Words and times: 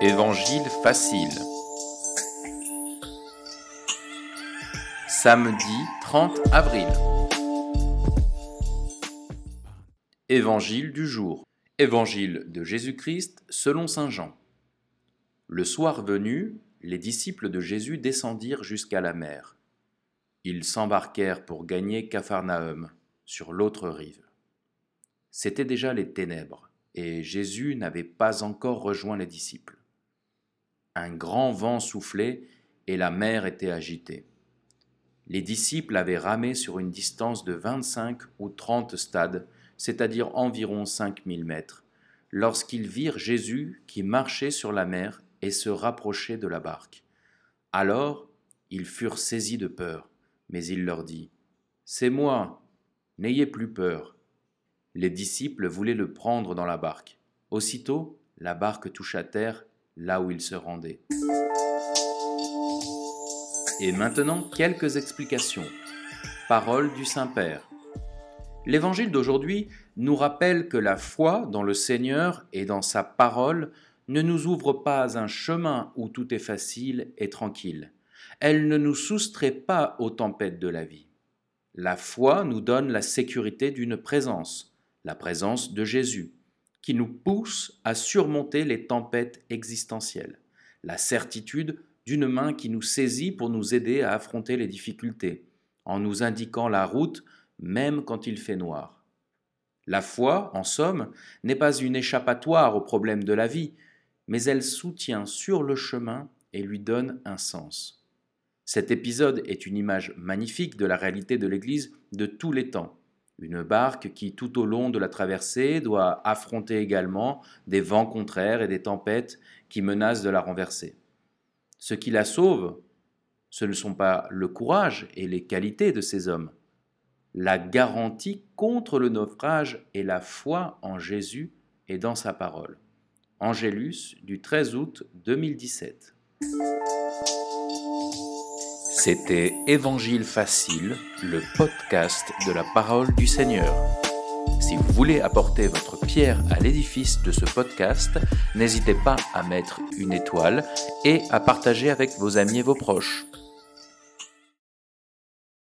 Évangile 0.00 0.62
facile. 0.84 1.28
Samedi 5.08 5.64
30 6.02 6.38
avril. 6.52 6.86
Évangile 10.28 10.92
du 10.92 11.04
jour. 11.04 11.44
Évangile 11.78 12.44
de 12.46 12.62
Jésus-Christ 12.62 13.42
selon 13.48 13.88
Saint 13.88 14.08
Jean. 14.08 14.36
Le 15.48 15.64
soir 15.64 16.04
venu, 16.04 16.60
les 16.80 16.98
disciples 16.98 17.48
de 17.48 17.58
Jésus 17.58 17.98
descendirent 17.98 18.62
jusqu'à 18.62 19.00
la 19.00 19.14
mer. 19.14 19.56
Ils 20.44 20.62
s'embarquèrent 20.62 21.44
pour 21.44 21.66
gagner 21.66 22.08
Capharnaüm, 22.08 22.92
sur 23.26 23.52
l'autre 23.52 23.88
rive. 23.88 24.28
C'étaient 25.32 25.64
déjà 25.64 25.92
les 25.92 26.12
ténèbres, 26.12 26.70
et 26.94 27.24
Jésus 27.24 27.74
n'avait 27.74 28.04
pas 28.04 28.44
encore 28.44 28.80
rejoint 28.80 29.16
les 29.16 29.26
disciples. 29.26 29.77
Un 30.98 31.14
grand 31.14 31.52
vent 31.52 31.78
soufflait 31.78 32.42
et 32.88 32.96
la 32.96 33.12
mer 33.12 33.46
était 33.46 33.70
agitée. 33.70 34.26
Les 35.28 35.42
disciples 35.42 35.96
avaient 35.96 36.18
ramé 36.18 36.54
sur 36.54 36.80
une 36.80 36.90
distance 36.90 37.44
de 37.44 37.52
25 37.52 38.22
ou 38.40 38.48
30 38.48 38.96
stades, 38.96 39.46
c'est-à-dire 39.76 40.36
environ 40.36 40.86
5000 40.86 41.44
mètres, 41.44 41.84
lorsqu'ils 42.32 42.88
virent 42.88 43.16
Jésus 43.16 43.84
qui 43.86 44.02
marchait 44.02 44.50
sur 44.50 44.72
la 44.72 44.86
mer 44.86 45.22
et 45.40 45.52
se 45.52 45.68
rapprochait 45.68 46.36
de 46.36 46.48
la 46.48 46.58
barque. 46.58 47.04
Alors 47.70 48.28
ils 48.70 48.84
furent 48.84 49.18
saisis 49.18 49.56
de 49.56 49.68
peur, 49.68 50.10
mais 50.50 50.66
il 50.66 50.84
leur 50.84 51.04
dit, 51.04 51.30
C'est 51.84 52.10
moi, 52.10 52.60
n'ayez 53.18 53.46
plus 53.46 53.72
peur. 53.72 54.16
Les 54.96 55.10
disciples 55.10 55.68
voulaient 55.68 55.94
le 55.94 56.12
prendre 56.12 56.56
dans 56.56 56.66
la 56.66 56.76
barque. 56.76 57.20
Aussitôt, 57.52 58.18
la 58.38 58.54
barque 58.54 58.92
toucha 58.92 59.22
terre 59.22 59.64
là 59.98 60.20
où 60.20 60.30
il 60.30 60.40
se 60.40 60.54
rendait. 60.54 61.00
Et 63.80 63.92
maintenant, 63.92 64.42
quelques 64.42 64.96
explications. 64.96 65.66
Parole 66.48 66.94
du 66.94 67.04
Saint-Père. 67.04 67.68
L'évangile 68.64 69.10
d'aujourd'hui 69.10 69.68
nous 69.96 70.16
rappelle 70.16 70.68
que 70.68 70.76
la 70.76 70.96
foi 70.96 71.48
dans 71.50 71.62
le 71.62 71.74
Seigneur 71.74 72.46
et 72.52 72.64
dans 72.64 72.82
sa 72.82 73.02
parole 73.02 73.72
ne 74.08 74.22
nous 74.22 74.46
ouvre 74.46 74.72
pas 74.72 75.18
un 75.18 75.26
chemin 75.26 75.92
où 75.96 76.08
tout 76.08 76.32
est 76.32 76.38
facile 76.38 77.12
et 77.18 77.28
tranquille. 77.28 77.92
Elle 78.40 78.68
ne 78.68 78.78
nous 78.78 78.94
soustrait 78.94 79.52
pas 79.52 79.96
aux 79.98 80.10
tempêtes 80.10 80.58
de 80.58 80.68
la 80.68 80.84
vie. 80.84 81.08
La 81.74 81.96
foi 81.96 82.44
nous 82.44 82.60
donne 82.60 82.90
la 82.90 83.02
sécurité 83.02 83.70
d'une 83.70 83.96
présence, 83.96 84.76
la 85.04 85.14
présence 85.14 85.72
de 85.72 85.84
Jésus 85.84 86.37
qui 86.82 86.94
nous 86.94 87.08
pousse 87.08 87.80
à 87.84 87.94
surmonter 87.94 88.64
les 88.64 88.86
tempêtes 88.86 89.44
existentielles, 89.50 90.38
la 90.82 90.98
certitude 90.98 91.80
d'une 92.06 92.26
main 92.26 92.54
qui 92.54 92.70
nous 92.70 92.82
saisit 92.82 93.32
pour 93.32 93.50
nous 93.50 93.74
aider 93.74 94.02
à 94.02 94.14
affronter 94.14 94.56
les 94.56 94.66
difficultés, 94.66 95.44
en 95.84 96.00
nous 96.00 96.22
indiquant 96.22 96.68
la 96.68 96.86
route 96.86 97.24
même 97.58 98.04
quand 98.04 98.26
il 98.26 98.38
fait 98.38 98.56
noir. 98.56 99.04
La 99.86 100.02
foi, 100.02 100.50
en 100.54 100.64
somme, 100.64 101.10
n'est 101.44 101.56
pas 101.56 101.76
une 101.76 101.96
échappatoire 101.96 102.76
aux 102.76 102.80
problèmes 102.80 103.24
de 103.24 103.32
la 103.32 103.46
vie, 103.46 103.72
mais 104.26 104.42
elle 104.44 104.62
soutient 104.62 105.26
sur 105.26 105.62
le 105.62 105.76
chemin 105.76 106.28
et 106.52 106.62
lui 106.62 106.78
donne 106.78 107.20
un 107.24 107.38
sens. 107.38 108.04
Cet 108.66 108.90
épisode 108.90 109.42
est 109.46 109.64
une 109.64 109.78
image 109.78 110.12
magnifique 110.18 110.76
de 110.76 110.84
la 110.84 110.96
réalité 110.96 111.38
de 111.38 111.46
l'Église 111.46 111.94
de 112.12 112.26
tous 112.26 112.52
les 112.52 112.70
temps. 112.70 112.97
Une 113.38 113.62
barque 113.62 114.12
qui, 114.14 114.34
tout 114.34 114.58
au 114.58 114.66
long 114.66 114.90
de 114.90 114.98
la 114.98 115.08
traversée, 115.08 115.80
doit 115.80 116.20
affronter 116.26 116.78
également 116.78 117.42
des 117.66 117.80
vents 117.80 118.06
contraires 118.06 118.62
et 118.62 118.68
des 118.68 118.82
tempêtes 118.82 119.38
qui 119.68 119.80
menacent 119.80 120.22
de 120.22 120.30
la 120.30 120.40
renverser. 120.40 120.96
Ce 121.78 121.94
qui 121.94 122.10
la 122.10 122.24
sauve, 122.24 122.80
ce 123.50 123.64
ne 123.64 123.72
sont 123.72 123.94
pas 123.94 124.26
le 124.30 124.48
courage 124.48 125.08
et 125.14 125.28
les 125.28 125.44
qualités 125.44 125.92
de 125.92 126.00
ces 126.00 126.28
hommes. 126.28 126.50
La 127.34 127.58
garantie 127.58 128.42
contre 128.56 128.98
le 128.98 129.08
naufrage 129.08 129.86
est 129.94 130.02
la 130.02 130.20
foi 130.20 130.78
en 130.82 130.98
Jésus 130.98 131.52
et 131.86 131.98
dans 131.98 132.16
sa 132.16 132.32
parole. 132.32 132.78
Angélus 133.38 134.16
du 134.22 134.40
13 134.40 134.74
août 134.74 135.04
2017. 135.14 136.16
C'était 138.98 139.54
Évangile 139.68 140.24
facile, 140.24 140.96
le 141.22 141.40
podcast 141.56 142.32
de 142.48 142.52
la 142.52 142.64
parole 142.74 143.14
du 143.14 143.28
Seigneur. 143.28 143.72
Si 144.60 144.76
vous 144.76 144.92
voulez 144.92 145.20
apporter 145.20 145.68
votre 145.68 146.04
pierre 146.04 146.42
à 146.50 146.58
l'édifice 146.58 147.22
de 147.22 147.30
ce 147.30 147.44
podcast, 147.44 148.10
n'hésitez 148.56 148.96
pas 149.04 149.14
à 149.34 149.44
mettre 149.44 149.80
une 149.96 150.12
étoile 150.12 150.64
et 151.04 151.22
à 151.30 151.38
partager 151.38 151.90
avec 151.90 152.18
vos 152.18 152.38
amis 152.38 152.58
et 152.58 152.62
vos 152.62 152.74
proches. 152.74 153.24